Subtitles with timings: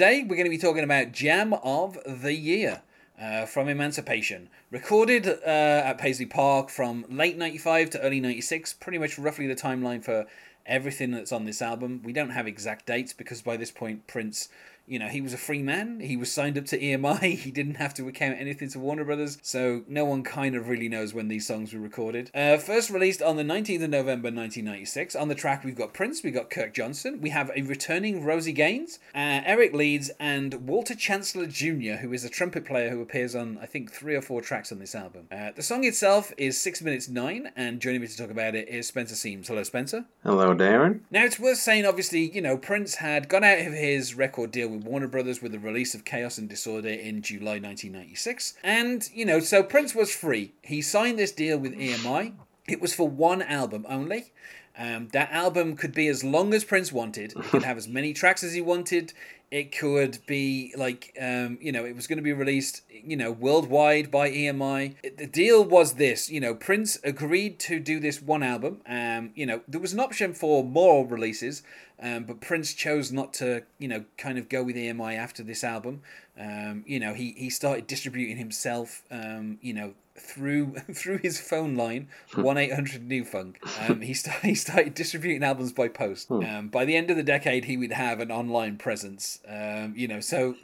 [0.00, 2.80] Today we're going to be talking about Jam of the Year
[3.20, 4.48] uh, from Emancipation.
[4.70, 9.54] Recorded uh, at Paisley Park from late 95 to early 96, pretty much roughly the
[9.54, 10.24] timeline for
[10.64, 12.00] everything that's on this album.
[12.02, 14.48] We don't have exact dates because by this point, Prince
[14.90, 16.00] you know, he was a free man.
[16.00, 17.38] He was signed up to EMI.
[17.40, 19.38] He didn't have to account anything to Warner Brothers.
[19.40, 22.30] So no one kind of really knows when these songs were recorded.
[22.34, 25.14] Uh, first released on the 19th of November 1996.
[25.14, 28.52] On the track, we've got Prince, we've got Kirk Johnson, we have a returning Rosie
[28.52, 33.36] Gaines, uh, Eric Leeds, and Walter Chancellor Jr., who is a trumpet player who appears
[33.36, 35.28] on, I think, three or four tracks on this album.
[35.30, 38.68] Uh, the song itself is 6 minutes 9, and joining me to talk about it
[38.68, 39.48] is Spencer Seams.
[39.48, 40.04] Hello, Spencer.
[40.24, 41.00] Hello, Darren.
[41.10, 44.68] Now, it's worth saying, obviously, you know, Prince had gone out of his record deal
[44.68, 48.54] with Warner Brothers with the release of Chaos and Disorder in July 1996.
[48.62, 50.52] And, you know, so Prince was free.
[50.62, 52.34] He signed this deal with EMI.
[52.68, 54.32] It was for one album only.
[54.78, 57.32] Um, that album could be as long as Prince wanted.
[57.32, 59.12] He could have as many tracks as he wanted.
[59.50, 63.32] It could be like, um, you know, it was going to be released, you know,
[63.32, 64.94] worldwide by EMI.
[65.16, 68.80] The deal was this, you know, Prince agreed to do this one album.
[68.86, 71.64] Um, you know, there was an option for more releases,
[72.00, 75.64] um, but Prince chose not to, you know, kind of go with EMI after this
[75.64, 76.02] album.
[76.38, 81.76] Um, you know, he, he started distributing himself, um, you know, through through his phone
[81.76, 82.42] line hmm.
[82.42, 83.58] one eight hundred New Funk.
[83.88, 86.28] Um, he started he started distributing albums by post.
[86.28, 86.44] Hmm.
[86.44, 89.40] Um, by the end of the decade, he would have an online presence.
[89.48, 90.54] Um, you know, so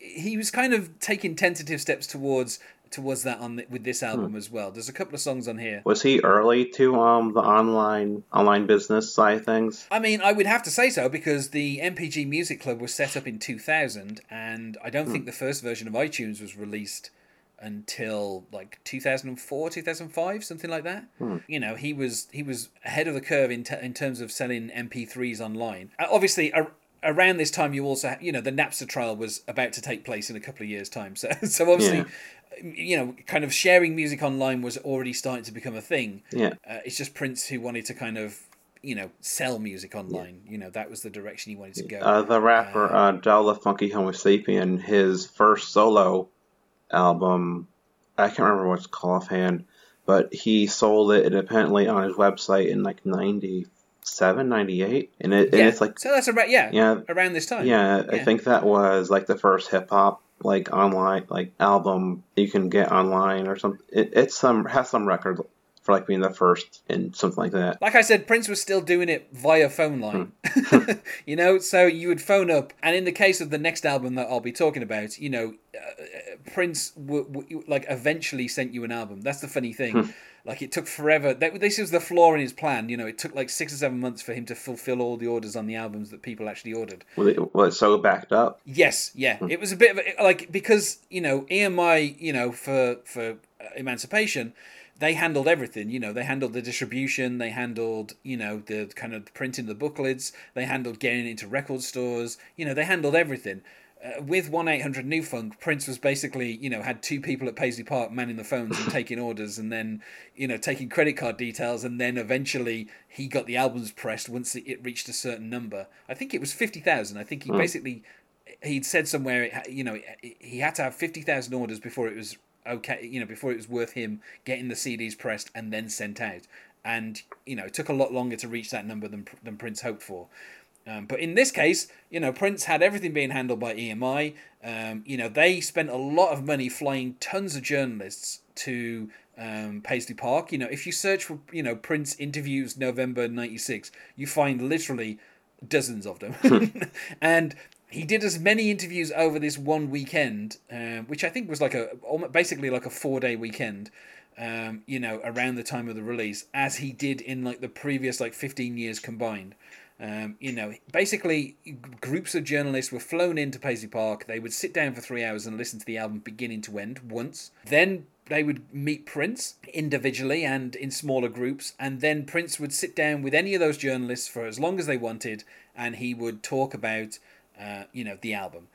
[0.00, 2.58] he was kind of taking tentative steps towards
[2.90, 4.36] towards that on the, with this album hmm.
[4.36, 4.70] as well.
[4.70, 5.80] There's a couple of songs on here.
[5.84, 9.86] Was he early to um the online online business side of things?
[9.90, 13.16] I mean, I would have to say so because the MPG Music Club was set
[13.16, 15.12] up in 2000, and I don't hmm.
[15.12, 17.10] think the first version of iTunes was released
[17.62, 21.38] until like 2004 2005 something like that hmm.
[21.46, 24.30] you know he was he was ahead of the curve in, t- in terms of
[24.30, 26.52] selling mp3s online uh, obviously
[27.04, 30.28] around this time you also you know the napster trial was about to take place
[30.28, 32.04] in a couple of years time so so obviously yeah.
[32.62, 36.22] You know, kind of sharing music online was already starting to become a thing.
[36.30, 38.38] Yeah, uh, it's just Prince who wanted to kind of
[38.82, 40.42] you know sell music online.
[40.44, 40.52] Yeah.
[40.52, 41.98] You know that was the direction he wanted to go.
[42.00, 46.28] Uh, the rapper uh, uh, Del Funky Homosapien, his first solo
[46.92, 47.68] album.
[48.18, 49.64] I can't remember what's called offhand,
[50.06, 55.12] but he sold it independently on his website in like 97, 98.
[55.20, 55.58] And, it, yeah.
[55.58, 55.98] and it's like.
[55.98, 57.66] So that's about, yeah, yeah, around this time.
[57.66, 58.12] Yeah, yeah.
[58.12, 62.68] I think that was like the first hip hop like online like album you can
[62.68, 63.84] get online or something.
[63.90, 65.40] It, it's some has some record
[65.82, 67.82] for like being the first and something like that.
[67.82, 70.32] Like I said, Prince was still doing it via phone line.
[70.46, 70.92] Hmm.
[71.26, 74.14] you know, so you would phone up, and in the case of the next album
[74.14, 78.84] that I'll be talking about, you know, uh, Prince w- w- like eventually sent you
[78.84, 79.22] an album.
[79.22, 79.92] That's the funny thing.
[79.92, 80.10] Hmm.
[80.44, 81.34] like it took forever.
[81.34, 82.88] That, this was the flaw in his plan.
[82.88, 85.26] You know, it took like six or seven months for him to fulfill all the
[85.26, 87.04] orders on the albums that people actually ordered.
[87.16, 88.60] Was it, was it so backed up?
[88.64, 89.38] Yes, yeah.
[89.38, 89.50] Hmm.
[89.50, 93.38] It was a bit of a, like because you know EMI, you know, for for
[93.76, 94.52] Emancipation
[94.98, 95.90] they handled everything.
[95.90, 99.74] You know, they handled the distribution, they handled, you know, the kind of printing the
[99.74, 102.38] booklets, they handled getting into record stores.
[102.56, 103.62] You know, they handled everything.
[104.04, 107.54] Uh, with 1 800 New Funk, Prince was basically, you know, had two people at
[107.54, 110.02] Paisley Park manning the phones and taking orders and then,
[110.34, 111.84] you know, taking credit card details.
[111.84, 115.86] And then eventually he got the albums pressed once it reached a certain number.
[116.08, 117.16] I think it was 50,000.
[117.16, 117.58] I think he mm.
[117.58, 118.02] basically,
[118.62, 123.08] he'd said somewhere, you know, he had to have 50,000 orders before it was okay,
[123.10, 126.42] you know, before it was worth him getting the CDs pressed and then sent out.
[126.84, 129.82] And you know, it took a lot longer to reach that number than than Prince
[129.82, 130.28] hoped for.
[130.86, 134.34] Um, but in this case, you know, Prince had everything being handled by EMI.
[134.64, 139.08] Um, you know, they spent a lot of money flying tons of journalists to
[139.38, 140.50] um, Paisley Park.
[140.50, 145.18] You know, if you search for, you know, Prince interviews November 96, you find literally
[145.66, 146.32] dozens of them.
[146.34, 146.82] Hmm.
[147.20, 147.54] and
[147.92, 151.74] he did as many interviews over this one weekend, uh, which I think was like
[151.74, 151.90] a
[152.30, 153.90] basically like a four day weekend.
[154.38, 157.68] Um, you know, around the time of the release, as he did in like the
[157.68, 159.54] previous like fifteen years combined.
[160.00, 161.56] Um, you know, basically,
[162.00, 164.26] groups of journalists were flown into Paisley Park.
[164.26, 167.00] They would sit down for three hours and listen to the album beginning to end
[167.10, 167.50] once.
[167.66, 172.96] Then they would meet Prince individually and in smaller groups, and then Prince would sit
[172.96, 175.44] down with any of those journalists for as long as they wanted,
[175.76, 177.18] and he would talk about
[177.60, 178.68] uh, you know, the album.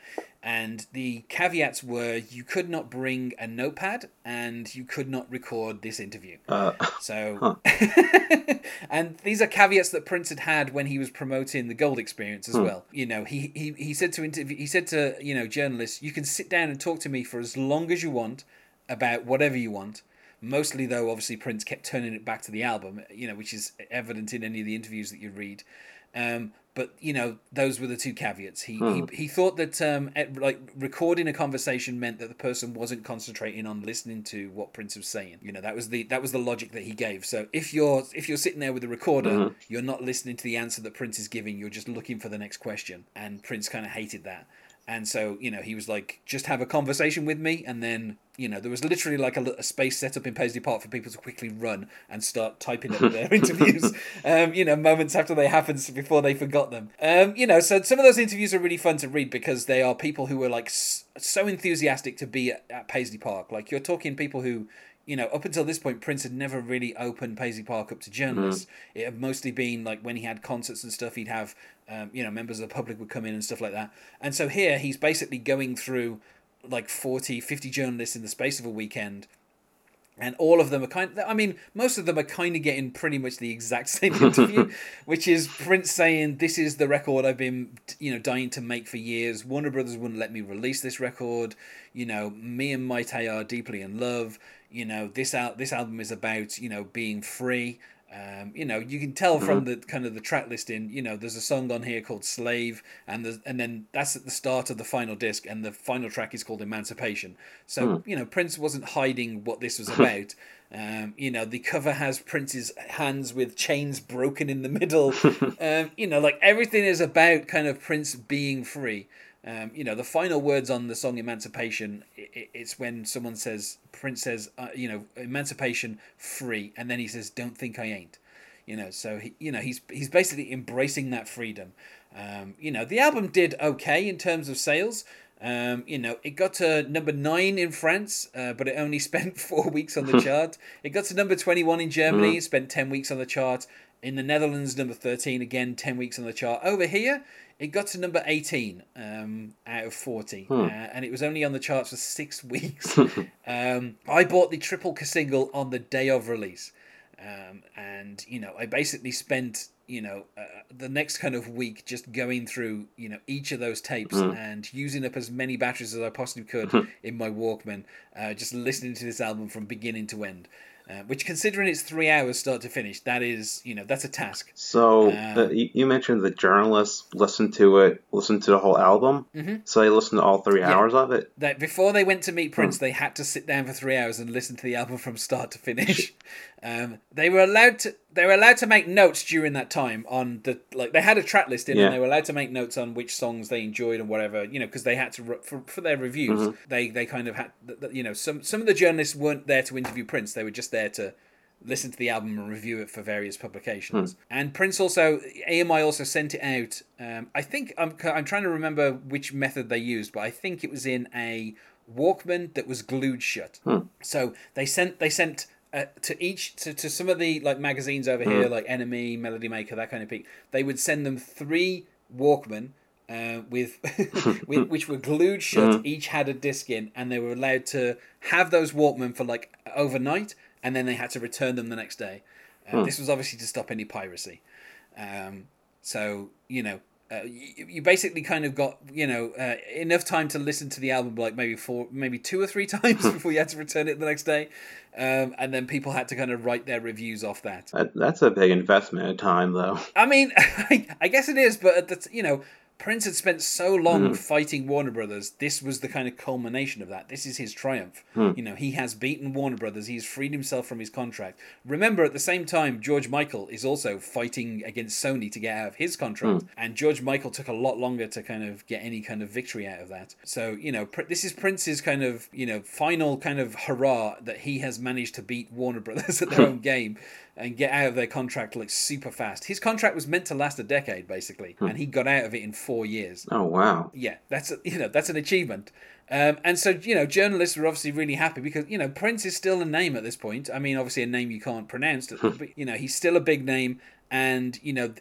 [0.43, 5.81] And the caveats were you could not bring a notepad and you could not record
[5.81, 6.37] this interview.
[6.47, 6.71] Uh,
[7.01, 8.55] so, huh.
[8.89, 12.47] and these are caveats that Prince had had when he was promoting the Gold Experience
[12.47, 12.63] as hmm.
[12.63, 12.85] well.
[12.91, 16.11] You know, he, he he said to interview, he said to you know journalists, you
[16.11, 18.45] can sit down and talk to me for as long as you want
[18.87, 20.01] about whatever you want.
[20.39, 23.71] Mostly, though, obviously Prince kept turning it back to the album, you know, which is
[23.89, 25.63] evident in any of the interviews that you read.
[26.15, 28.61] Um, but you know those were the two caveats.
[28.69, 28.93] He Hmm.
[29.09, 30.11] he, he thought that um
[30.49, 34.95] like recording a conversation meant that the person wasn't concentrating on listening to what Prince
[34.95, 35.37] was saying.
[35.41, 37.25] You know that was the that was the logic that he gave.
[37.25, 39.53] So if you're if you're sitting there with a recorder, Mm-hmm.
[39.67, 41.57] you're not listening to the answer that Prince is giving.
[41.57, 44.47] You're just looking for the next question, and Prince kind of hated that.
[44.87, 47.61] And so, you know, he was like, just have a conversation with me.
[47.67, 50.61] And then, you know, there was literally like a, a space set up in Paisley
[50.61, 53.91] Park for people to quickly run and start typing up their interviews,
[54.23, 56.89] um, you know, moments after they happened before they forgot them.
[57.01, 59.81] Um, you know, so some of those interviews are really fun to read because they
[59.81, 63.51] are people who were like so enthusiastic to be at, at Paisley Park.
[63.51, 64.67] Like, you're talking people who,
[65.07, 68.11] you know, up until this point, Prince had never really opened Paisley Park up to
[68.11, 68.67] journalists.
[68.93, 71.55] It had mostly been like when he had concerts and stuff, he'd have,
[71.89, 73.91] um, you know, members of the public would come in and stuff like that.
[74.19, 76.19] And so here he's basically going through
[76.67, 79.27] like 40, 50 journalists in the space of a weekend.
[80.19, 82.63] And all of them are kind Of, I mean, most of them are kind of
[82.63, 84.71] getting pretty much the exact same interview,
[85.05, 88.87] which is Prince saying, This is the record I've been, you know, dying to make
[88.87, 89.45] for years.
[89.45, 91.55] Warner Brothers wouldn't let me release this record.
[91.93, 94.39] You know, me and Mayte are deeply in love.
[94.69, 97.79] You know, this out this album is about, you know, being free.
[98.13, 100.89] Um, you know, you can tell from the kind of the track listing.
[100.89, 104.31] You know, there's a song on here called "Slave," and and then that's at the
[104.31, 107.35] start of the final disc, and the final track is called "Emancipation."
[107.65, 110.35] So you know, Prince wasn't hiding what this was about.
[110.73, 115.13] Um, you know, the cover has Prince's hands with chains broken in the middle.
[115.59, 119.07] um, you know, like everything is about kind of Prince being free.
[119.47, 123.35] Um, you know, the final words on the song "Emancipation." i i- it's when someone
[123.37, 127.85] says, Prince says, uh, you know, "Emancipation, free," and then he says, "Don't think I
[127.85, 128.17] ain't."
[128.65, 131.71] You know, so he, you know, he's he's basically embracing that freedom.
[132.15, 135.05] Um, you know, the album did okay in terms of sales.
[135.39, 139.39] Um, you know, it got to number nine in France, uh, but it only spent
[139.39, 140.57] four weeks on the chart.
[140.83, 143.65] It got to number twenty-one in Germany, it spent ten weeks on the chart.
[144.03, 146.59] In the Netherlands, number thirteen, again ten weeks on the chart.
[146.63, 147.23] Over here,
[147.59, 151.53] it got to number eighteen um, out of forty, uh, and it was only on
[151.53, 152.97] the charts for six weeks.
[153.47, 156.71] um, I bought the triple single on the day of release.
[157.19, 160.43] Um, and you know, I basically spent you know uh,
[160.75, 164.71] the next kind of week just going through you know each of those tapes and
[164.71, 168.93] using up as many batteries as I possibly could in my Walkman, uh, just listening
[168.95, 170.47] to this album from beginning to end.
[170.89, 174.09] Uh, which, considering it's three hours start to finish, that is you know that's a
[174.09, 174.51] task.
[174.55, 178.77] So Um, the, you- you mentioned the journalists listened to it, listened to the whole
[178.77, 179.25] album.
[179.35, 179.55] Mm-hmm.
[179.65, 181.31] So they listened to all three hours of it.
[181.37, 184.19] that before they went to meet Prince, they had to sit down for three hours
[184.19, 186.13] and listen to the album from start to finish.
[186.63, 190.41] Um, they were allowed to they were allowed to make notes during that time on
[190.43, 191.85] the like they had a track list in Yeah.
[191.85, 194.59] and they were allowed to make notes on which songs they enjoyed and whatever you
[194.59, 197.51] know because they had to for, for their reviews they they kind of had
[197.91, 200.71] you know some some of the journalists weren't there to interview Prince they were just
[200.71, 201.13] there to
[201.63, 204.15] listen to the album and review it for various publications.
[204.29, 205.19] And Prince also,
[205.49, 206.83] EMI also sent it out.
[206.99, 210.63] Um, I think I'm I'm trying to remember which method they used, but I think
[210.63, 211.55] it was in a
[211.93, 213.59] Walkman that was glued shut.
[214.01, 215.47] So they sent they sent.
[215.73, 219.49] Uh, to each to, to some of the like magazines over here like NME melody
[219.49, 222.69] maker that kind of thing they would send them three walkman
[223.09, 223.77] uh, with,
[224.47, 227.97] with which were glued shut each had a disc in and they were allowed to
[228.31, 231.97] have those walkman for like overnight and then they had to return them the next
[231.97, 232.23] day.
[232.71, 234.41] Uh, this was obviously to stop any piracy.
[234.97, 235.47] Um,
[235.81, 236.79] so you know
[237.11, 240.79] uh, you, you basically kind of got you know uh, enough time to listen to
[240.79, 243.87] the album like maybe four maybe two or three times before you had to return
[243.87, 244.49] it the next day.
[244.97, 247.67] Um, and then people had to kind of write their reviews off that.
[247.71, 249.79] That, that's a big investment of time, though.
[249.95, 252.43] I mean, I guess it is, but at the you know,
[252.77, 254.13] Prince had spent so long hmm.
[254.13, 255.31] fighting Warner Brothers.
[255.31, 257.09] This was the kind of culmination of that.
[257.09, 258.03] This is his triumph.
[258.13, 258.31] Hmm.
[258.35, 259.87] You know, he has beaten Warner Brothers.
[259.87, 261.39] He's freed himself from his contract.
[261.65, 265.67] Remember, at the same time, George Michael is also fighting against Sony to get out
[265.69, 266.47] of his contract, hmm.
[266.55, 269.67] and George Michael took a lot longer to kind of get any kind of victory
[269.67, 270.15] out of that.
[270.23, 274.15] So you know, Pr- this is Prince's kind of you know final kind of hurrah
[274.21, 276.97] that he has managed to beat Warner Brothers at their own game
[277.37, 279.45] and get out of their contract like super fast.
[279.45, 282.41] His contract was meant to last a decade basically, and he got out of it
[282.41, 283.25] in four years.
[283.31, 283.89] Oh wow.
[283.93, 285.71] Yeah, that's a, you know that's an achievement.
[286.11, 289.35] Um, and so you know journalists were obviously really happy because you know Prince is
[289.35, 290.49] still a name at this point.
[290.53, 293.43] I mean, obviously a name you can't pronounce, but you know he's still a big
[293.45, 293.79] name.
[294.09, 294.93] And you know,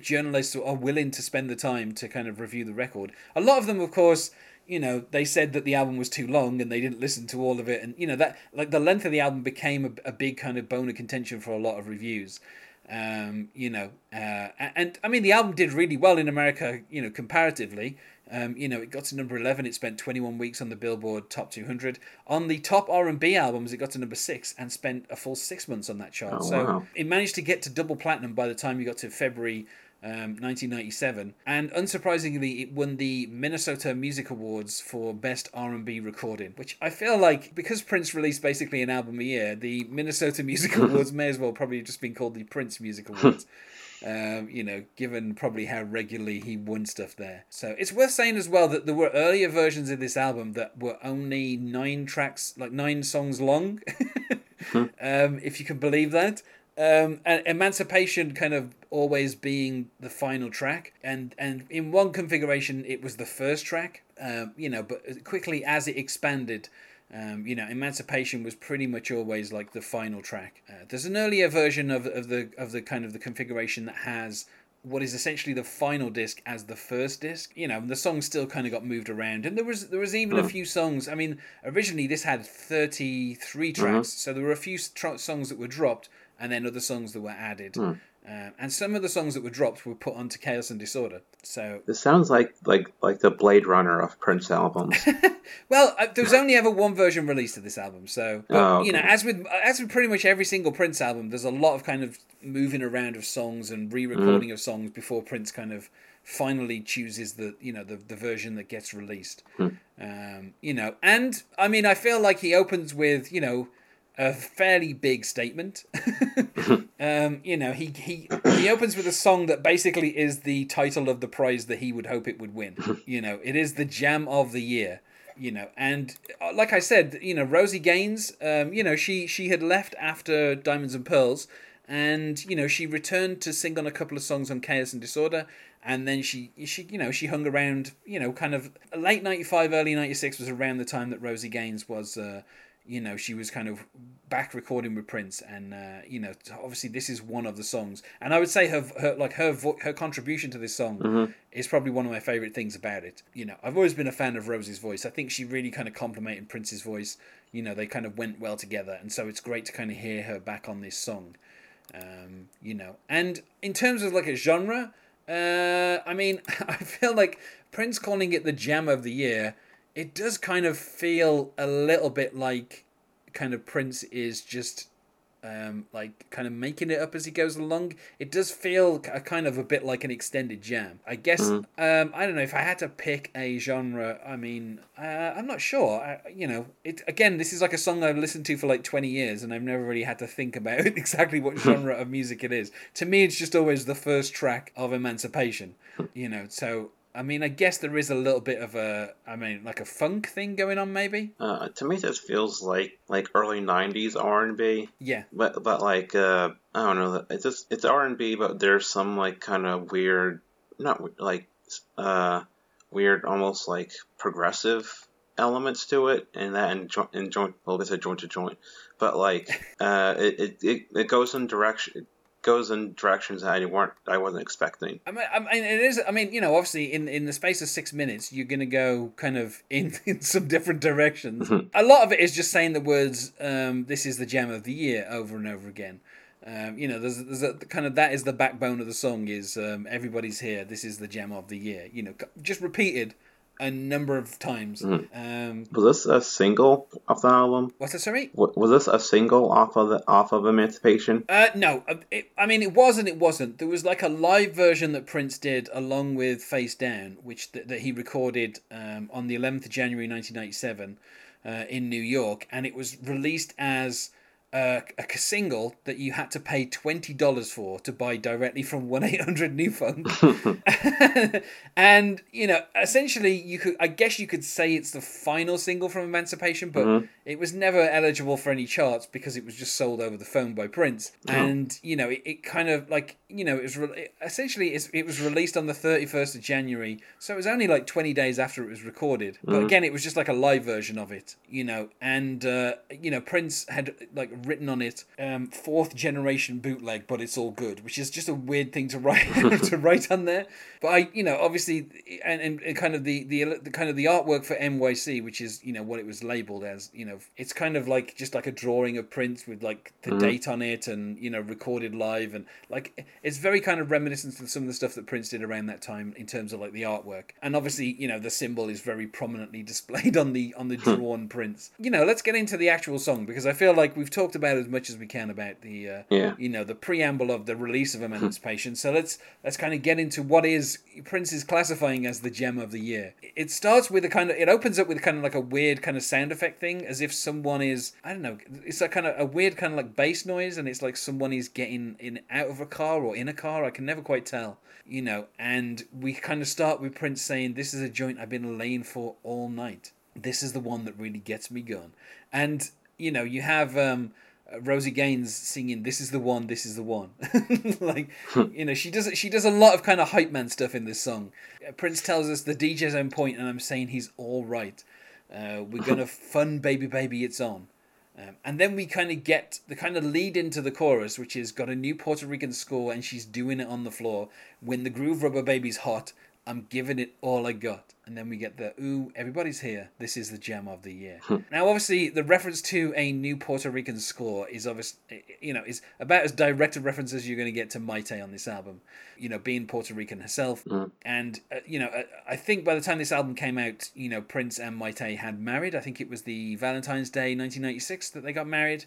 [0.00, 3.12] journalists are willing to spend the time to kind of review the record.
[3.34, 4.30] A lot of them, of course,
[4.66, 7.42] you know, they said that the album was too long and they didn't listen to
[7.42, 10.08] all of it, and you know that like the length of the album became a,
[10.08, 12.40] a big kind of bone of contention for a lot of reviews.
[12.88, 17.02] Um, you know, uh, and, I mean the album did really well in America, you
[17.02, 17.96] know, comparatively.
[18.30, 19.66] Um, you know, it got to number eleven.
[19.66, 21.98] It spent twenty one weeks on the Billboard Top two hundred.
[22.26, 25.16] On the top R and B albums, it got to number six and spent a
[25.16, 26.38] full six months on that chart.
[26.38, 26.86] Oh, so wow.
[26.94, 29.66] it managed to get to double platinum by the time you got to February
[30.06, 36.78] um, 1997, and unsurprisingly, it won the Minnesota Music Awards for Best R&B Recording, which
[36.80, 41.12] I feel like because Prince released basically an album a year, the Minnesota Music Awards
[41.12, 43.46] may as well probably just been called the Prince Music Awards.
[44.04, 47.46] Um, you know, given probably how regularly he won stuff there.
[47.48, 50.78] So it's worth saying as well that there were earlier versions of this album that
[50.78, 53.80] were only nine tracks, like nine songs long,
[54.74, 56.42] um, if you can believe that.
[56.78, 62.84] Um, and Emancipation kind of always being the final track, and and in one configuration
[62.86, 64.02] it was the first track.
[64.20, 66.68] Um, you know, but quickly as it expanded,
[67.12, 70.62] um, you know, Emancipation was pretty much always like the final track.
[70.68, 73.96] Uh, there's an earlier version of, of the of the kind of the configuration that
[73.96, 74.46] has
[74.82, 77.52] what is essentially the final disc as the first disc.
[77.56, 80.14] You know, the songs still kind of got moved around, and there was there was
[80.14, 81.08] even a few songs.
[81.08, 85.58] I mean, originally this had 33 tracks, so there were a few tr- songs that
[85.58, 86.08] were dropped,
[86.40, 87.76] and then other songs that were added.
[88.28, 91.22] Um, and some of the songs that were dropped were put onto Chaos and Disorder.
[91.44, 94.96] So This sounds like like like the Blade Runner of Prince albums.
[95.68, 98.82] Well, uh, there was only ever one version released of this album, so but, Oh,
[98.82, 101.76] you know, as with as with pretty much every single Prince album, there's a lot
[101.76, 105.88] of kind of moving around of songs and re-recording of songs before Prince kind of
[106.24, 109.44] finally chooses the you know the the version that gets released.
[110.00, 113.68] Um, you know, and I mean, I feel like he opens with you know
[114.18, 115.84] a fairly big statement.
[117.00, 121.08] um, you know, he he he opens with a song that basically is the title
[121.08, 122.76] of the prize that he would hope it would win.
[123.06, 125.00] you know, it is the jam of the year.
[125.38, 129.26] You know, and uh, like I said, you know, Rosie Gaines, um, you know, she
[129.26, 131.46] she had left after Diamonds and Pearls,
[131.86, 135.02] and you know, she returned to sing on a couple of songs on Chaos and
[135.02, 135.46] Disorder,
[135.84, 139.74] and then she she you know she hung around, you know, kind of late '95,
[139.74, 142.16] early '96 was around the time that Rosie Gaines was.
[142.16, 142.40] Uh,
[142.86, 143.84] you know she was kind of
[144.28, 148.02] back recording with Prince, and uh, you know obviously this is one of the songs,
[148.20, 151.66] and I would say her, her like her vo- her contribution to this song is
[151.66, 153.22] probably one of my favorite things about it.
[153.34, 155.04] You know I've always been a fan of Rose's voice.
[155.06, 157.16] I think she really kind of complemented Prince's voice.
[157.52, 159.96] You know they kind of went well together, and so it's great to kind of
[159.96, 161.36] hear her back on this song.
[161.94, 164.92] Um, you know, and in terms of like a genre,
[165.28, 167.38] uh, I mean, I feel like
[167.70, 169.54] Prince calling it the jam of the year
[169.96, 172.84] it does kind of feel a little bit like
[173.32, 174.88] kind of Prince is just
[175.42, 177.94] um, like kind of making it up as he goes along.
[178.18, 181.00] It does feel a kind of a bit like an extended jam.
[181.06, 184.20] I guess um, I don't know if I had to pick a genre.
[184.26, 185.02] I mean, uh,
[185.36, 186.00] I'm not sure.
[186.00, 187.38] I, you know, it again.
[187.38, 189.84] This is like a song I've listened to for like 20 years, and I've never
[189.84, 192.70] really had to think about exactly what genre of music it is.
[192.94, 195.74] To me, it's just always the first track of Emancipation.
[196.12, 199.36] You know, so I mean, I guess there is a little bit of a, I
[199.36, 201.32] mean, like a funk thing going on, maybe.
[201.40, 206.50] Uh, to me, this feels like like early '90s R&B, Yeah, but but like uh,
[206.74, 207.24] I don't know.
[207.30, 210.42] It's just it's R&B, but there's some like kind of weird,
[210.78, 211.48] not like
[211.96, 212.42] uh,
[212.90, 215.06] weird, almost like progressive
[215.38, 218.58] elements to it, and that and joint, and joint well, it's a joint to joint,
[218.98, 219.48] but like
[219.80, 222.06] uh, it, it, it, it goes in direction.
[222.46, 225.00] Goes in directions that I weren't I wasn't expecting.
[225.04, 226.00] I mean, I mean, it is.
[226.06, 229.12] I mean, you know, obviously, in in the space of six minutes, you're gonna go
[229.16, 231.50] kind of in in some different directions.
[231.74, 234.62] a lot of it is just saying the words, um, "This is the jam of
[234.62, 235.98] the year" over and over again.
[236.46, 239.26] Um, you know, there's there's a kind of that is the backbone of the song.
[239.26, 240.64] Is um, everybody's here?
[240.64, 241.90] This is the jam of the year.
[241.92, 243.16] You know, just repeated
[243.58, 244.82] a number of times.
[244.84, 247.72] Um, Was this a single off the album?
[247.78, 248.00] what's that?
[248.00, 248.30] Sorry.
[248.34, 251.24] Wa- Was this a single off of the off of Emancipation?
[251.28, 253.58] Uh, no, uh, it, I mean it was and it wasn't.
[253.58, 257.66] There was like a live version that Prince did along with Face Down, which th-
[257.66, 260.98] that he recorded um, on the 11th of January 1997
[261.44, 264.10] uh, in New York, and it was released as
[264.56, 268.88] uh, a single that you had to pay twenty dollars for to buy directly from
[268.88, 270.08] one eight hundred New Funk.
[271.76, 275.90] and you know, essentially, you could I guess you could say it's the final single
[275.90, 280.00] from Emancipation, but it was never eligible for any charts because it was just sold
[280.00, 281.12] over the phone by Prince.
[281.28, 284.68] And you know, it, it kind of like you know, it was re- it, essentially
[284.68, 287.86] it's, it was released on the thirty first of January, so it was only like
[287.86, 289.38] twenty days after it was recorded.
[289.44, 292.76] But again, it was just like a live version of it, you know, and uh,
[292.90, 297.50] you know, Prince had like written on it um, fourth generation bootleg, but it's all
[297.50, 299.26] good, which is just a weird thing to write
[299.64, 300.46] to write on there.
[300.80, 301.88] But I, you know, obviously,
[302.24, 305.40] and, and, and kind of the, the the kind of the artwork for NYC, which
[305.40, 308.34] is you know what it was labeled as, you know, it's kind of like just
[308.34, 311.94] like a drawing of Prince with like the date on it, and you know, recorded
[311.94, 315.28] live, and like it's very kind of reminiscent of some of the stuff that Prince
[315.28, 318.30] did around that time in terms of like the artwork, and obviously, you know, the
[318.30, 321.70] symbol is very prominently displayed on the on the drawn Prince.
[321.78, 324.34] You know, let's get into the actual song because I feel like we've talked talked
[324.36, 326.34] about as much as we can about the uh, Yeah.
[326.36, 328.74] you know the preamble of the release of Emancipation.
[328.74, 332.58] so let's let's kind of get into what is Prince is classifying as the jam
[332.58, 333.14] of the year.
[333.36, 335.80] It starts with a kind of it opens up with kind of like a weird
[335.80, 338.38] kind of sound effect thing, as if someone is I don't know.
[338.64, 341.32] It's a kind of a weird kind of like bass noise, and it's like someone
[341.32, 343.64] is getting in out of a car or in a car.
[343.64, 344.58] I can never quite tell.
[344.88, 348.30] You know, and we kind of start with Prince saying, "This is a joint I've
[348.30, 351.92] been laying for all night." this is the one that really gets me going.
[352.32, 354.12] And you know, you have um,
[354.60, 357.10] Rosie Gaines singing "This is the one, this is the one."
[357.80, 358.10] like,
[358.52, 360.84] you know, she does she does a lot of kind of hype man stuff in
[360.84, 361.32] this song.
[361.76, 364.82] Prince tells us the DJ's on point, and I'm saying he's all right.
[365.32, 367.68] Uh, we're gonna fun, baby, baby, it's on.
[368.18, 371.36] Um, and then we kind of get the kind of lead into the chorus, which
[371.36, 374.28] is got a new Puerto Rican score, and she's doing it on the floor.
[374.60, 376.12] When the groove rubber baby's hot,
[376.46, 377.94] I'm giving it all I got.
[378.06, 379.90] And then we get the ooh, everybody's here.
[379.98, 381.18] This is the jam of the year.
[381.50, 385.82] now, obviously, the reference to a new Puerto Rican score is obviously, you know, is
[385.98, 388.80] about as direct a reference as you're going to get to Mayte on this album.
[389.18, 390.62] You know, being Puerto Rican herself,
[391.04, 394.08] and uh, you know, uh, I think by the time this album came out, you
[394.08, 395.74] know, Prince and Mayte had married.
[395.74, 398.84] I think it was the Valentine's Day 1996 that they got married.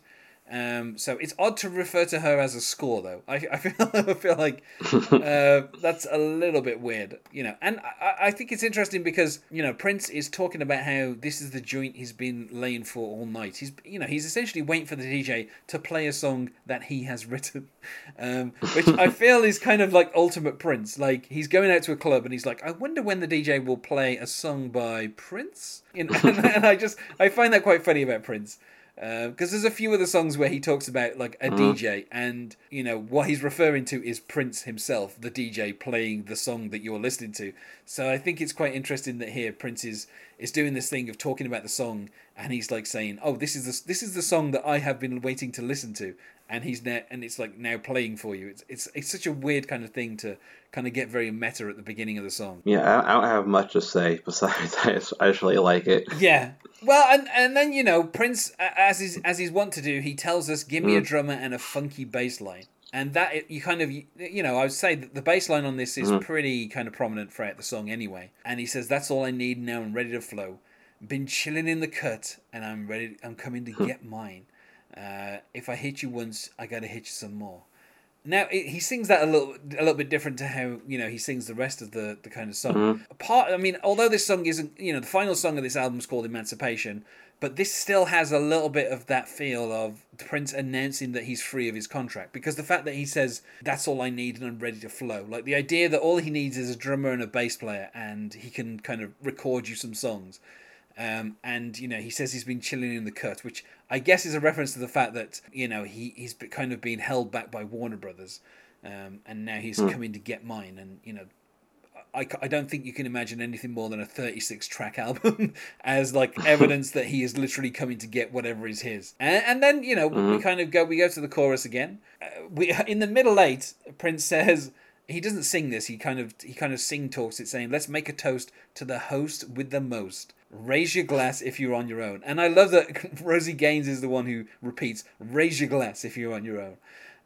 [0.51, 3.21] Um, so it's odd to refer to her as a score, though.
[3.27, 4.63] I, I feel I feel like
[5.11, 7.55] uh, that's a little bit weird, you know.
[7.61, 11.39] And I, I think it's interesting because you know Prince is talking about how this
[11.39, 13.57] is the joint he's been laying for all night.
[13.57, 17.03] He's you know he's essentially waiting for the DJ to play a song that he
[17.03, 17.69] has written,
[18.17, 20.97] um, which I feel is kind of like ultimate Prince.
[20.97, 23.63] Like he's going out to a club and he's like, I wonder when the DJ
[23.63, 25.83] will play a song by Prince.
[25.93, 28.57] You know, and, and I just I find that quite funny about Prince
[29.01, 31.57] Uh, because there's a few of the songs where he talks about like a mm.
[31.57, 36.35] DJ, and you know what he's referring to is Prince himself, the DJ playing the
[36.35, 37.53] song that you're listening to.
[37.85, 41.17] So I think it's quite interesting that here Prince is is doing this thing of
[41.17, 44.21] talking about the song, and he's like saying, "Oh, this is the this is the
[44.21, 46.15] song that I have been waiting to listen to,"
[46.49, 48.47] and he's now and it's like now playing for you.
[48.47, 50.37] It's it's it's such a weird kind of thing to
[50.71, 52.61] kind of get very meta at the beginning of the song.
[52.63, 56.07] Yeah, I, don't have much to say besides I just, I just really like it.
[56.17, 56.53] Yeah.
[56.81, 60.15] Well, and and then you know Prince, as he's as he's wont to do, he
[60.15, 61.05] tells us, "Give me a mm.
[61.05, 64.63] drummer and a funky bass line." And that it- you kind of you know I
[64.63, 66.21] would say that the bass line on this is mm.
[66.21, 68.31] pretty kind of prominent throughout the song anyway.
[68.45, 69.81] And he says, "That's all I need now.
[69.81, 70.59] I'm ready to flow.
[71.05, 73.17] Been chilling in the cut, and I'm ready.
[73.23, 74.45] I'm coming to get mine.
[74.95, 77.63] Uh, if I hit you once, I gotta hit you some more."
[78.25, 81.07] Now it, he sings that a little a little bit different to how you know
[81.07, 83.05] he sings the rest of the the kind of song.
[83.17, 85.99] Part, I mean, although this song isn't you know the final song of this album
[85.99, 87.05] is called Emancipation,
[87.39, 91.41] but this still has a little bit of that feel of Prince announcing that he's
[91.41, 94.45] free of his contract because the fact that he says that's all I need and
[94.45, 97.21] I'm ready to flow, like the idea that all he needs is a drummer and
[97.21, 100.41] a bass player and he can kind of record you some songs.
[100.99, 104.25] Um, and you know he says he's been chilling in the cut, which I guess
[104.25, 107.31] is a reference to the fact that you know he he's kind of been held
[107.31, 108.41] back by Warner Brothers,
[108.83, 110.77] um, and now he's coming to get mine.
[110.77, 111.25] And you know,
[112.13, 115.53] I, I don't think you can imagine anything more than a 36 track album
[115.85, 119.15] as like evidence that he is literally coming to get whatever is his.
[119.21, 121.99] And, and then you know we kind of go we go to the chorus again.
[122.21, 124.71] Uh, we in the middle eight, Prince says
[125.07, 125.85] he doesn't sing this.
[125.85, 128.83] He kind of he kind of sing talks it, saying, "Let's make a toast to
[128.83, 130.33] the host with the most.
[130.51, 134.01] Raise your glass if you're on your own." And I love that Rosie Gaines is
[134.01, 136.77] the one who repeats, "Raise your glass if you're on your own."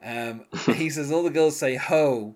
[0.01, 2.35] Um, he says all the girls say ho,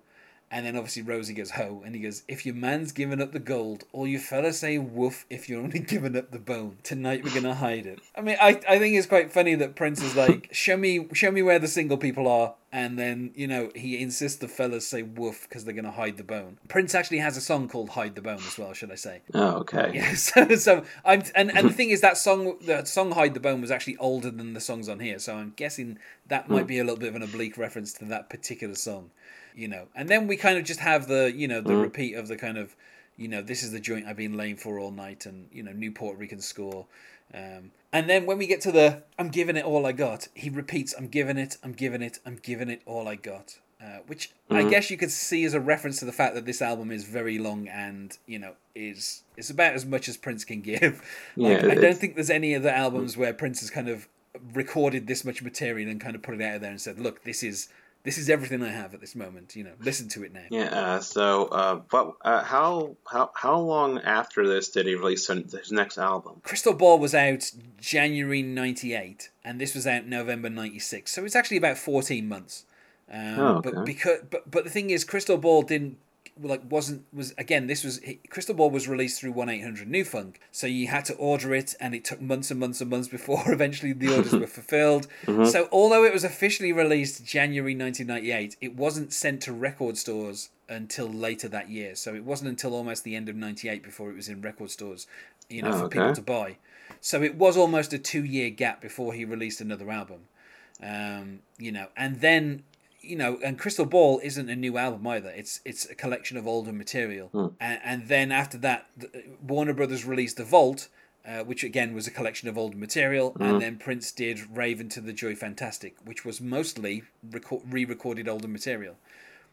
[0.50, 3.40] and then obviously Rosie goes ho, and he goes, "If your man's giving up the
[3.40, 6.78] gold, all you fellas say woof if you're only giving up the bone.
[6.84, 10.02] Tonight we're gonna hide it." I mean, I, I think it's quite funny that Prince
[10.02, 13.72] is like, "Show me, show me where the single people are," and then you know
[13.76, 16.58] he insists the fellas say woof because they're gonna hide the bone.
[16.68, 19.22] Prince actually has a song called "Hide the Bone" as well, should I say?
[19.34, 19.92] Oh, okay.
[19.98, 23.40] Yeah, so, so I'm and, and the thing is that song the song Hide the
[23.40, 26.68] Bone was actually older than the songs on here, so I'm guessing that might hmm.
[26.68, 29.12] be a little bit of an oblique reference to that particular song.
[29.56, 29.88] You know.
[29.96, 31.82] And then we kind of just have the, you know, the hmm.
[31.82, 32.76] repeat of the kind of
[33.18, 35.72] you know, this is the joint I've been laying for all night and, you know,
[35.72, 36.86] new Puerto Rican score.
[37.34, 40.50] Um, and then when we get to the I'm giving it all I got, he
[40.50, 43.60] repeats, I'm giving it, I'm giving it, I'm giving it all I got.
[43.80, 46.64] Uh, which I guess you could see as a reference to the fact that this
[46.64, 50.62] album is very long and you know is it's about as much as Prince can
[50.62, 51.04] give.
[51.36, 54.08] Like, Yeah, I don't think there's any other albums where Prince has kind of
[54.54, 57.44] recorded this much material and kind of put it out there and said, "Look, this
[57.44, 57.70] is
[58.08, 59.56] this is everything I have at this moment.
[59.56, 60.66] You know, listen to it now." Yeah.
[60.80, 62.16] Uh, so, uh, what?
[62.24, 66.42] Uh, how how how long after this did he release his next album?
[66.44, 71.12] Crystal Ball was out January '98, and this was out November '96.
[71.12, 72.66] So it's actually about 14 months.
[73.12, 75.98] Um, Oh, But because but but the thing is, Crystal Ball didn't
[76.42, 80.04] like wasn't was again this was Crystal Ball was released through one eight hundred New
[80.06, 83.08] Funk, so you had to order it, and it took months and months and months
[83.08, 85.08] before eventually the orders were fulfilled.
[85.26, 85.46] Mm-hmm.
[85.46, 89.98] So although it was officially released January nineteen ninety eight, it wasn't sent to record
[89.98, 91.96] stores until later that year.
[91.96, 94.70] So it wasn't until almost the end of ninety eight before it was in record
[94.72, 95.08] stores,
[95.50, 96.00] you know, Oh, for okay.
[96.00, 96.58] people to buy.
[97.02, 100.22] So it was almost a two year gap before he released another album.
[100.82, 102.64] Um, you know, and then
[103.02, 105.30] you know, and Crystal Ball isn't a new album either.
[105.30, 107.28] It's it's a collection of older material.
[107.30, 107.48] Hmm.
[107.60, 110.90] And, and then after that, the- Warner Brothers released The Vault,
[111.26, 113.36] uh, which again was a collection of older material.
[113.40, 113.60] And hmm.
[113.60, 118.96] then Prince did Rave Un2 the Joy Fantastic, which was mostly reco- re-recorded older material.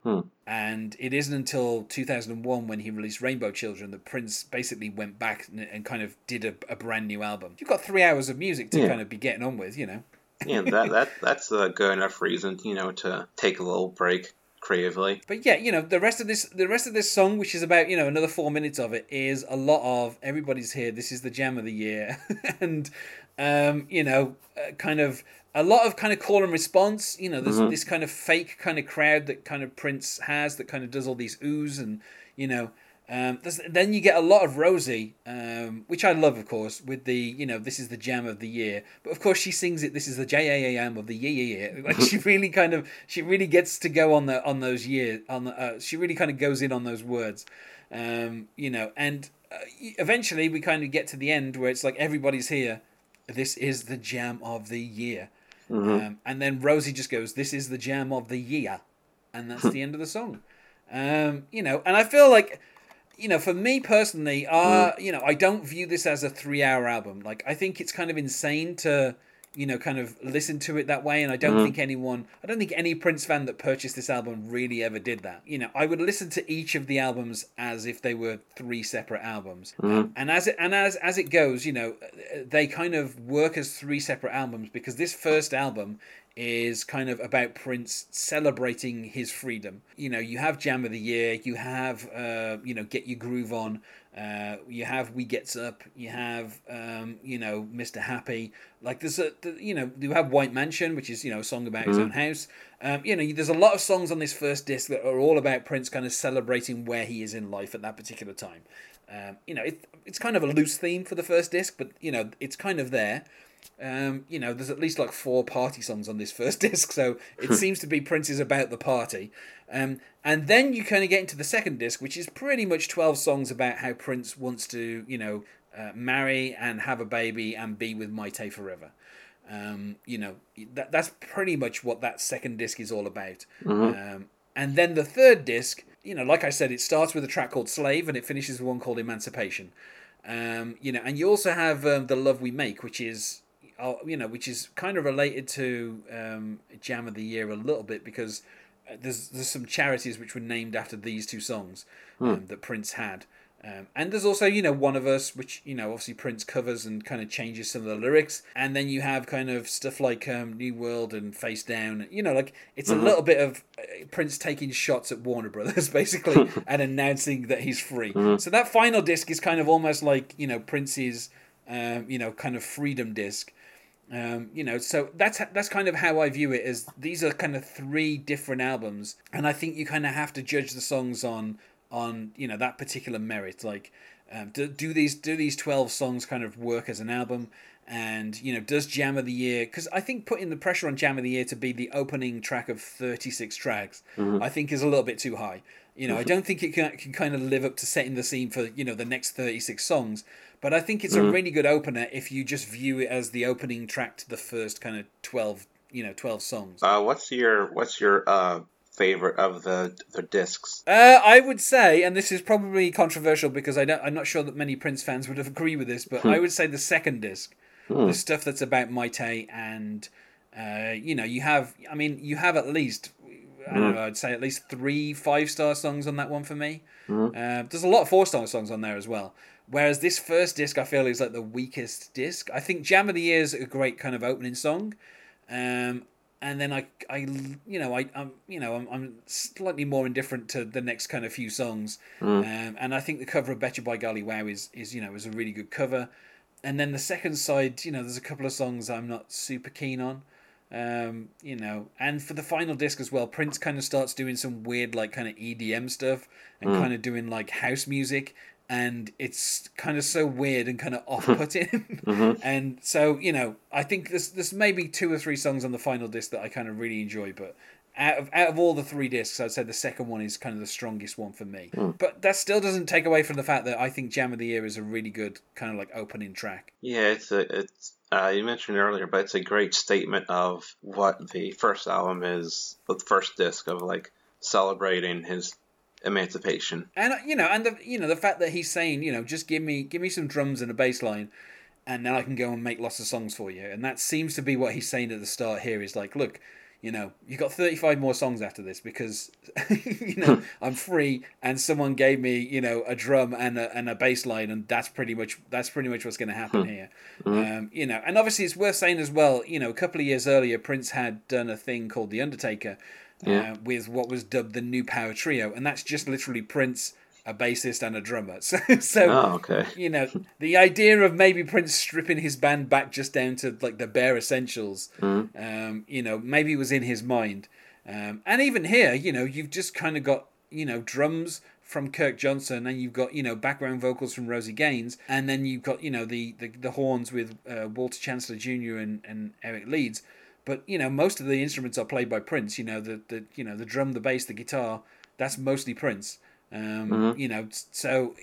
[0.05, 0.21] Hmm.
[0.47, 5.49] And it isn't until 2001 when he released Rainbow Children that Prince basically went back
[5.49, 7.57] and, and kind of did a, a brand new album.
[7.59, 8.89] You've got three hours of music to Yeah.
[8.89, 10.03] kind of be getting on with, you know.
[10.47, 14.33] Yeah, that that that's a good enough reason, you know, to take a little break
[14.65, 15.21] creatively.
[15.29, 17.63] But yeah, you know, the rest of this the rest of this song, which is
[17.63, 21.13] about, you know, another four minutes of it, is a lot of everybody's here, this
[21.13, 22.19] is the jam of the year.
[22.61, 22.91] and
[23.39, 25.23] um, you know, uh, kind of
[25.55, 27.19] a lot of kind of call and response.
[27.21, 30.57] You know, there's this kind of fake kind of crowd that kind of Prince has
[30.57, 32.01] that kind of does all these oohs and
[32.35, 32.71] you know.
[33.07, 33.39] Um,
[33.69, 37.15] then you get a lot of Rosie, um, which I love, of course, with the
[37.15, 38.83] you know this is the jam of the year.
[39.03, 39.93] But of course, she sings it.
[39.93, 41.83] This is the J A A M of the year, year, year.
[41.85, 45.21] Like she really kind of she really gets to go on the on those years
[45.29, 47.45] on the, uh, she really kind of goes in on those words,
[47.93, 48.91] um, you know.
[48.97, 49.59] And uh,
[49.99, 52.81] eventually, we kind of get to the end where it's like everybody's here.
[53.27, 55.29] This is the jam of the year,
[55.71, 58.81] um, and then Rosie just goes, "This is the jam of the year,"
[59.35, 60.41] and that's the end of the song.
[60.91, 62.61] Um, you know, and I feel like
[63.17, 65.01] you know, for me personally, uh, mm.
[65.01, 67.21] you know, I don't view this as a three-hour album.
[67.21, 69.17] Like, I think it's kind of insane to,
[69.55, 71.23] you know, kind of listen to it that way.
[71.23, 71.65] And I don't mm-hmm.
[71.65, 75.21] think anyone, I don't think any Prince fan that purchased this album really ever did
[75.21, 75.43] that.
[75.47, 78.83] You know, I would listen to each of the albums as if they were three
[78.83, 79.75] separate albums.
[79.81, 80.11] Mm-hmm.
[80.17, 81.95] And as it and as as it goes, you know,
[82.45, 86.01] they kind of work as three separate albums because this first album
[86.37, 89.83] is kind of about Prince celebrating his freedom.
[89.97, 93.19] You know, you have Jam of the Year, you have, uh, you know, Get Your
[93.19, 93.81] Groove On,
[94.19, 97.99] uh, you have We Gets Up, you have, um, you know, Mr.
[98.01, 98.53] Happy.
[98.83, 101.45] Like there's a, the, you know, you have White Mansion, which is, you know, a
[101.45, 102.49] song about his own house.
[102.83, 105.39] Um, you know, there's a lot of songs on this first disc that are all
[105.39, 108.63] about Prince kind of celebrating where he is in life at that particular time.
[109.09, 111.91] Um, you know, it, it's kind of a loose theme for the first disc, but,
[112.01, 113.25] you know, it's kind of there.
[113.83, 117.17] Um, you know, there's at least like four party songs on this first disc, so
[117.39, 119.31] it seems to be Prince is about the party.
[119.73, 122.89] Um, and then you kind of get into the second disc, which is pretty much
[122.89, 125.45] 12 songs about how Prince wants to, you know,
[125.77, 128.93] uh, marry and have a baby and be with Mayte forever.
[129.51, 130.37] Um, you know,
[130.75, 133.45] that, that's pretty much what that second disc is all about.
[133.89, 137.29] Um, and then the third disc, you know, like I said, it starts with a
[137.29, 139.73] track called Slave and it finishes with one called Emancipation.
[140.27, 143.43] Um, you know, and you also have um, the Love We Make, which is,
[143.79, 147.57] uh, you know, which is kind of related to um, Jam of the Year a
[147.57, 148.43] little bit because
[148.91, 151.85] uh, there's there's some charities which were named after these two songs
[152.21, 153.27] um, that Prince had.
[153.67, 156.85] Um, and there's also, you know, One of Us, which, you know, obviously Prince covers
[156.85, 158.43] and kind of changes some of the lyrics.
[158.55, 162.07] And then you have kind of stuff like um, New World and Face Down.
[162.11, 165.89] You know, like it's a little bit of uh, Prince taking shots at Warner Brothers,
[166.01, 168.13] basically, and announcing that he's free.
[168.39, 171.31] So that final disc is kind of almost like, you know, Prince's,
[171.67, 173.51] um, you know, kind of freedom disc.
[174.13, 176.63] Um, you know, so that's that's kind of how I view it.
[176.63, 180.33] As these are kind of three different albums, and I think you kind of have
[180.35, 181.59] to judge the songs on
[181.91, 183.65] on you know that particular merit.
[183.65, 183.93] Like,
[184.31, 187.49] um, do, do these do these twelve songs kind of work as an album?
[187.87, 189.65] And you know, does Jam of the Year?
[189.67, 192.41] Because I think putting the pressure on Jam of the Year to be the opening
[192.41, 194.03] track of thirty six tracks,
[194.43, 195.63] I think is a little bit too high.
[195.97, 198.23] You know, I don't think it can, can kind of live up to setting the
[198.23, 200.25] scene for you know the next thirty six songs.
[200.65, 203.45] But I think it's a really good opener if you just view it as the
[203.45, 206.83] opening track to the first kind of twelve, you know, twelve songs.
[206.83, 210.83] Uh, what's your what's your uh, favorite of the the discs?
[210.87, 214.43] Uh, I would say, and this is probably controversial because I don't, I'm not sure
[214.43, 217.55] that many Prince fans would agree with this, but I would say the second disc,
[217.91, 220.09] the stuff that's about Mayte, and
[220.59, 223.11] uh, you know, you have, I mean, you have at least,
[223.71, 226.55] I don't know, I'd say at least three five star songs on that one for
[226.55, 226.85] me.
[227.07, 229.35] Uh, there's a lot of four star songs on there as well.
[229.71, 232.51] Whereas this first disc, I feel is like the weakest disc.
[232.53, 234.95] I think Jam of the Year is a great kind of opening song.
[235.49, 236.03] Um,
[236.43, 237.27] and then I, I,
[237.67, 241.25] you know, I, I'm, you know, I'm, I'm slightly more indifferent to the next kind
[241.25, 241.99] of few songs.
[242.21, 245.15] Um, and I think the cover of "Betcha by Golly Wow" is, is, you know,
[245.15, 246.11] is a really good cover.
[246.63, 249.71] And then the second side, you know, there's a couple of songs I'm not super
[249.71, 250.23] keen on.
[250.73, 254.35] Um, you know, and for the final disc as well, Prince kind of starts doing
[254.37, 256.27] some weird, like, kind of EDM stuff
[256.61, 256.79] and Mm.
[256.79, 258.35] kind of doing like house music,
[258.69, 262.01] and it's kind of so weird and kind of off-putting.
[262.07, 262.41] Mhm.
[262.43, 265.79] and so, you know, I think there's there's maybe two or three songs on the
[265.79, 267.57] final disc that I kind of really enjoy, but
[267.97, 270.55] out of out of all the three discs, I'd say the second one is kind
[270.55, 271.71] of the strongest one for me.
[271.99, 274.47] But that still doesn't take away from the fact that I think Jam of the
[274.47, 276.73] Year is a really good kind of like opening track.
[276.81, 281.31] Yeah, it's a it's uh, you mentioned earlier, but it's a great statement of what
[281.31, 285.55] the first album is, the first disc of like celebrating his
[286.05, 286.91] emancipation.
[286.97, 289.23] And uh, you know, and the you know the fact that he's saying, you know,
[289.23, 291.31] just give me give me some drums and a bass line,
[291.87, 293.63] and then I can go and make lots of songs for you.
[293.63, 295.83] And that seems to be what he's saying at the start here.
[295.83, 296.41] Is like, look,
[296.81, 299.31] you know, you got thirty five more songs after this because
[299.71, 303.89] you know I'm free, and someone gave me you know a drum and a and
[303.89, 306.91] a bass line, and that's pretty much that's pretty much what's going to happen here.
[307.25, 309.43] Um, you know, and obviously it's worth saying as well.
[309.47, 312.77] You know, a couple of years earlier, Prince had done a thing called The Undertaker.
[313.23, 313.53] Yeah.
[313.53, 317.33] Uh, with what was dubbed the New Power Trio, and that's just literally Prince, a
[317.33, 318.39] bassist, and a drummer.
[318.43, 319.65] So, so Oh, okay.
[319.77, 320.09] you know,
[320.41, 324.17] the idea of maybe Prince stripping his band back just down to like the bare
[324.17, 327.49] essentials, um, you know, maybe was in his mind.
[327.89, 331.91] Um, and even here, you know, you've just kind of got, you know, drums from
[331.91, 335.63] Kirk Johnson, and you've got, you know, background vocals from Rosie Gaines, and then you've
[335.63, 338.77] got, you know, the the, the horns with uh, Walter Chancellor Jr.
[338.77, 340.03] and, and Eric Leeds.
[340.45, 342.59] But you know, most of the instruments are played by Prince.
[342.59, 344.83] You know, the the you know the drum, the bass, the guitar.
[345.17, 346.19] That's mostly Prince.
[346.53, 348.15] Um, You know, so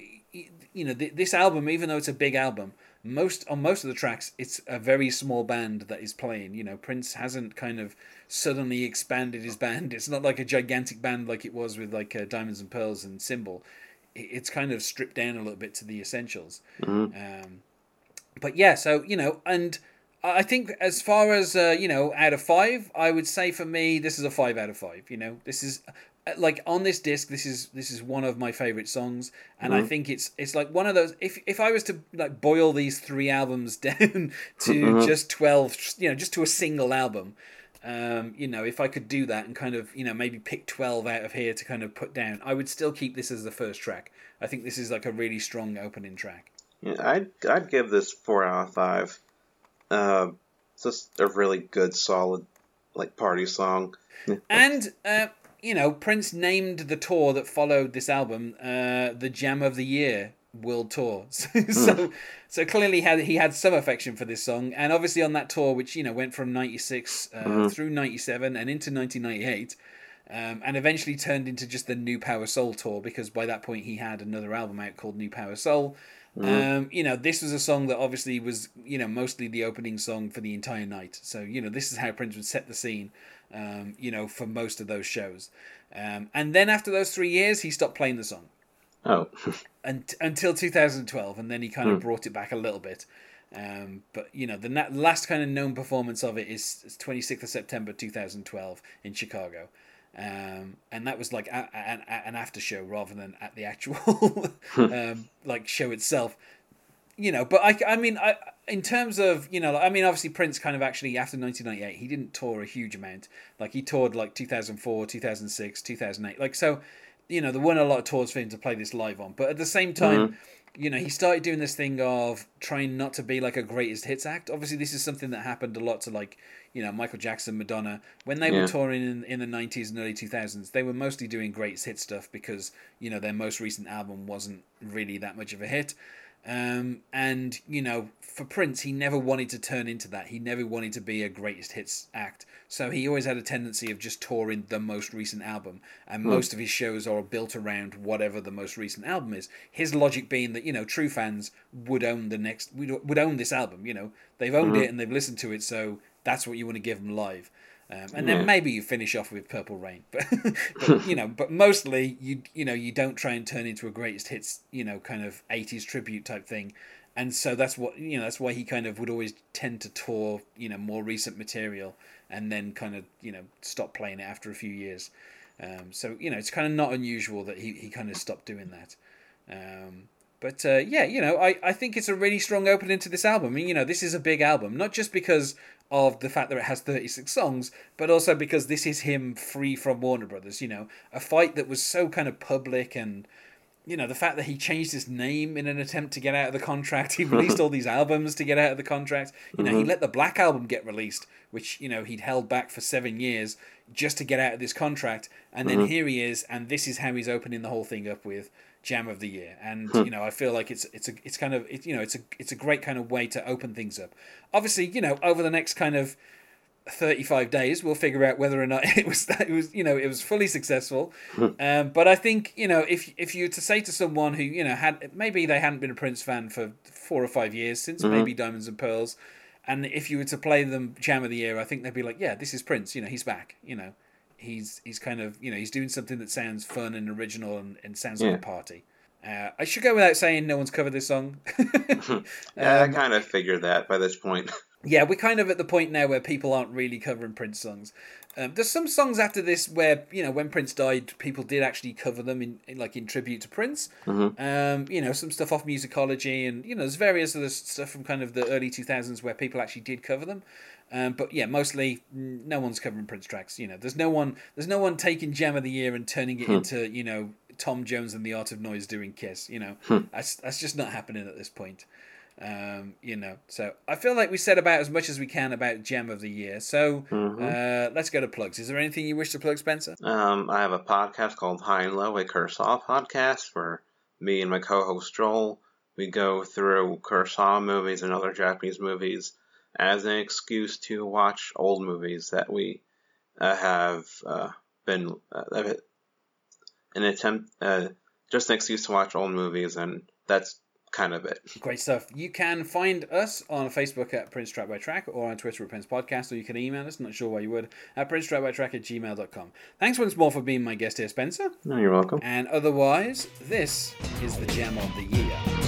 [0.73, 3.87] you know th- this album, even though it's a big album, most on most of
[3.89, 6.53] the tracks, it's a very small band that is playing.
[6.53, 7.95] You know, Prince hasn't kind of
[8.27, 9.93] suddenly expanded his band.
[9.93, 13.03] It's not like a gigantic band like it was with like uh, Diamonds and Pearls
[13.03, 13.63] and Symbol.
[14.13, 16.61] It's kind of stripped down a little bit to the essentials.
[17.15, 17.61] Um,
[18.39, 19.79] but yeah, so you know, and
[20.23, 23.65] I think as far as uh, you know, out of five, I would say for
[23.65, 25.09] me, this is a five out of five.
[25.09, 25.81] You know, this is
[26.27, 29.73] uh, like on this disc, this is this is one of my favorite songs, and
[29.73, 31.15] I think it's it's like one of those.
[31.19, 36.09] If if I was to like boil these three albums down to just twelve, you
[36.09, 37.35] know, just to a single album.
[37.83, 40.67] Um, you know, if I could do that and kind of, you know, maybe pick
[40.67, 43.43] 12 out of here to kind of put down, I would still keep this as
[43.43, 44.11] the first track.
[44.39, 46.51] I think this is like a really strong opening track.
[46.83, 49.19] Yeah, I'd I'd give this four out of five.
[49.91, 50.31] Uh,
[50.73, 52.45] it's just a really good, solid,
[52.95, 53.95] like party song.
[54.49, 55.27] And uh,
[55.61, 59.85] you know, Prince named the tour that followed this album uh, the Jam of the
[59.85, 61.25] Year World Tour.
[61.31, 62.11] So, so,
[62.47, 65.73] so clearly had he had some affection for this song, and obviously on that tour,
[65.73, 69.75] which you know went from '96 uh, through '97 and into 1998.
[70.29, 73.83] Um, and eventually turned into just the New Power Soul tour because by that point
[73.83, 75.97] he had another album out called New Power Soul.
[76.39, 79.97] Um, you know, this was a song that obviously was, you know, mostly the opening
[79.97, 81.19] song for the entire night.
[81.21, 83.11] So, you know, this is how Prince would set the scene,
[83.53, 85.49] um, you know, for most of those shows.
[85.93, 88.45] Um, and then after those three years, he stopped playing the song
[89.05, 89.27] Oh,
[89.83, 93.05] un- until 2012, and then he kind of brought it back a little bit.
[93.53, 96.97] Um, but you know, the na- last kind of known performance of it is, is
[96.97, 99.67] 26th of September 2012 in Chicago,
[100.17, 103.55] um, and that was like a- a- an, a- an after show rather than at
[103.55, 106.35] the actual um, like show itself.
[107.17, 108.35] You know, but I, I mean, I
[108.67, 112.07] in terms of you know, I mean, obviously Prince kind of actually after 1998 he
[112.07, 113.27] didn't tour a huge amount.
[113.59, 116.39] Like he toured like 2004, 2006, 2008.
[116.39, 116.79] Like so,
[117.29, 119.33] you know, there weren't a lot of tours for him to play this live on.
[119.33, 120.37] But at the same time,
[120.77, 124.05] you know, he started doing this thing of trying not to be like a greatest
[124.05, 124.49] hits act.
[124.49, 126.37] Obviously, this is something that happened a lot to like,
[126.73, 128.01] you know, Michael Jackson, Madonna.
[128.23, 128.61] When they Yeah.
[128.61, 131.99] were touring in, in the 90s and early 2000s, they were mostly doing greatest hit
[131.99, 135.93] stuff because, you know, their most recent album wasn't really that much of a hit.
[136.45, 140.27] Um, and you know, for Prince, he never wanted to turn into that.
[140.27, 142.45] He never wanted to be a greatest hits act.
[142.67, 146.53] So he always had a tendency of just touring the most recent album, and most
[146.53, 149.49] of his shows are built around whatever the most recent album is.
[149.69, 153.37] His logic being that you know, true fans would own the next, would, would own
[153.37, 153.85] this album.
[153.85, 156.77] You know, they've owned it and they've listened to it, so that's what you want
[156.77, 157.51] to give them live.
[157.91, 158.37] Um, and Yeah.
[158.37, 160.25] then maybe you finish off with Purple Rain, but,
[160.79, 163.91] but you know, but mostly you you know you don't try and turn into a
[163.91, 166.71] greatest hits you know kind of eighties tribute type thing,
[167.17, 169.89] and so that's what you know that's why he kind of would always tend to
[169.89, 171.95] tour you know more recent material
[172.29, 175.11] and then kind of you know stop playing it after a few years.
[175.61, 178.45] Um, so you know it's kind of not unusual that he, he kind of stopped
[178.45, 178.95] doing that.
[179.51, 180.03] Um,
[180.39, 183.25] but uh, yeah, you know, I, I think it's a really strong opening to this
[183.25, 183.49] album.
[183.49, 185.55] I mean, you know, this is a big album, not just because
[185.91, 189.75] of the fact that it has 36 songs, but also because this is him free
[189.75, 190.61] from Warner Brothers.
[190.61, 193.27] You know, a fight that was so kind of public and,
[193.83, 196.47] you know the fact that he changed his name in an attempt to get out
[196.47, 197.13] of the contract.
[197.13, 199.31] He released all these albums to get out of the contract.
[199.57, 199.89] You know, he mm-hmm.
[199.89, 203.57] let the Black album get released, which you know he'd held back for seven years
[203.91, 205.87] just to get out of this contract, and then mm-hmm.
[205.87, 208.51] here he is, and this is how he's opening the whole thing up with
[208.83, 209.57] Jam of the Year.
[209.61, 210.03] And hmm.
[210.03, 212.15] you know, I feel like it's it's a it's kind of it, you know it's
[212.15, 214.13] a it's a great kind of way to open things up.
[214.53, 216.15] Obviously, you know, over the next kind of
[216.89, 220.07] 35 days we'll figure out whether or not it was it was you know it
[220.07, 221.13] was fully successful.
[221.33, 221.47] Hmm.
[221.59, 224.43] Um, but i think you know if if you were to say to someone who
[224.43, 227.79] you know had maybe they hadn't been a prince fan for four or five years
[227.79, 228.15] since mm-hmm.
[228.15, 229.15] maybe diamonds and pearls
[229.67, 232.03] and if you were to play them jam of the year i think they'd be
[232.03, 233.93] like yeah this is prince you know he's back you know
[234.41, 237.77] he's he's kind of you know he's doing something that sounds fun and original and,
[237.83, 238.83] and sounds like a party
[239.25, 241.37] uh, I should go without saying no one's covered this song.
[241.57, 242.23] Yeah, Um,
[242.57, 244.51] I kind of figured that by this point.
[244.83, 247.93] Yeah, we're kind of at the point now where people aren't really covering Prince songs.
[248.37, 251.93] Um, there's some songs after this where you know when Prince died, people did actually
[251.93, 253.89] cover them in, in like in tribute to Prince.
[254.37, 258.03] Um, you know, some stuff off Musicology, and you know, there's various other stuff from
[258.03, 260.43] kind of the early 2000s where people actually did cover them.
[260.93, 263.59] Um, but yeah, mostly no one's covering Prince tracks.
[263.59, 266.39] You know, there's no one, there's no one taking Jam of the Year and turning
[266.39, 269.49] it into you know Tom Jones and the Art of Noise doing Kiss.
[269.49, 269.77] You know,
[270.11, 271.85] that's that's just not happening at this point.
[272.41, 275.53] Um, you know, so I feel like we said about as much as we can
[275.53, 276.59] about Jam of the Year.
[276.59, 278.57] So uh, let's go to plugs.
[278.57, 279.95] Is there anything you wish to plug, Spencer?
[280.03, 283.81] Um, I have a podcast called High and Low, a Kurosawa podcast, where
[284.19, 285.59] me and my co-host Joel
[285.97, 289.33] we go through Kurosawa movies and other Japanese movies
[289.77, 292.81] as an excuse to watch old movies that we
[293.39, 294.49] uh, have uh,
[294.85, 295.73] been uh,
[296.95, 297.89] an attempt, uh,
[298.31, 300.59] just an excuse to watch old movies, and that's
[300.91, 301.39] kind of it.
[301.59, 302.07] Great stuff.
[302.13, 305.69] You can find us on Facebook at Prince Track by Track or on Twitter at
[305.69, 308.43] Prince Podcast, or you can email us, not sure why you would, at Prince Track
[308.43, 309.51] by Track at gmail.com.
[309.79, 311.49] Thanks once more for being my guest here, Spencer.
[311.65, 312.19] No, you're welcome.
[312.21, 315.60] And otherwise, this is the Jam of the Year.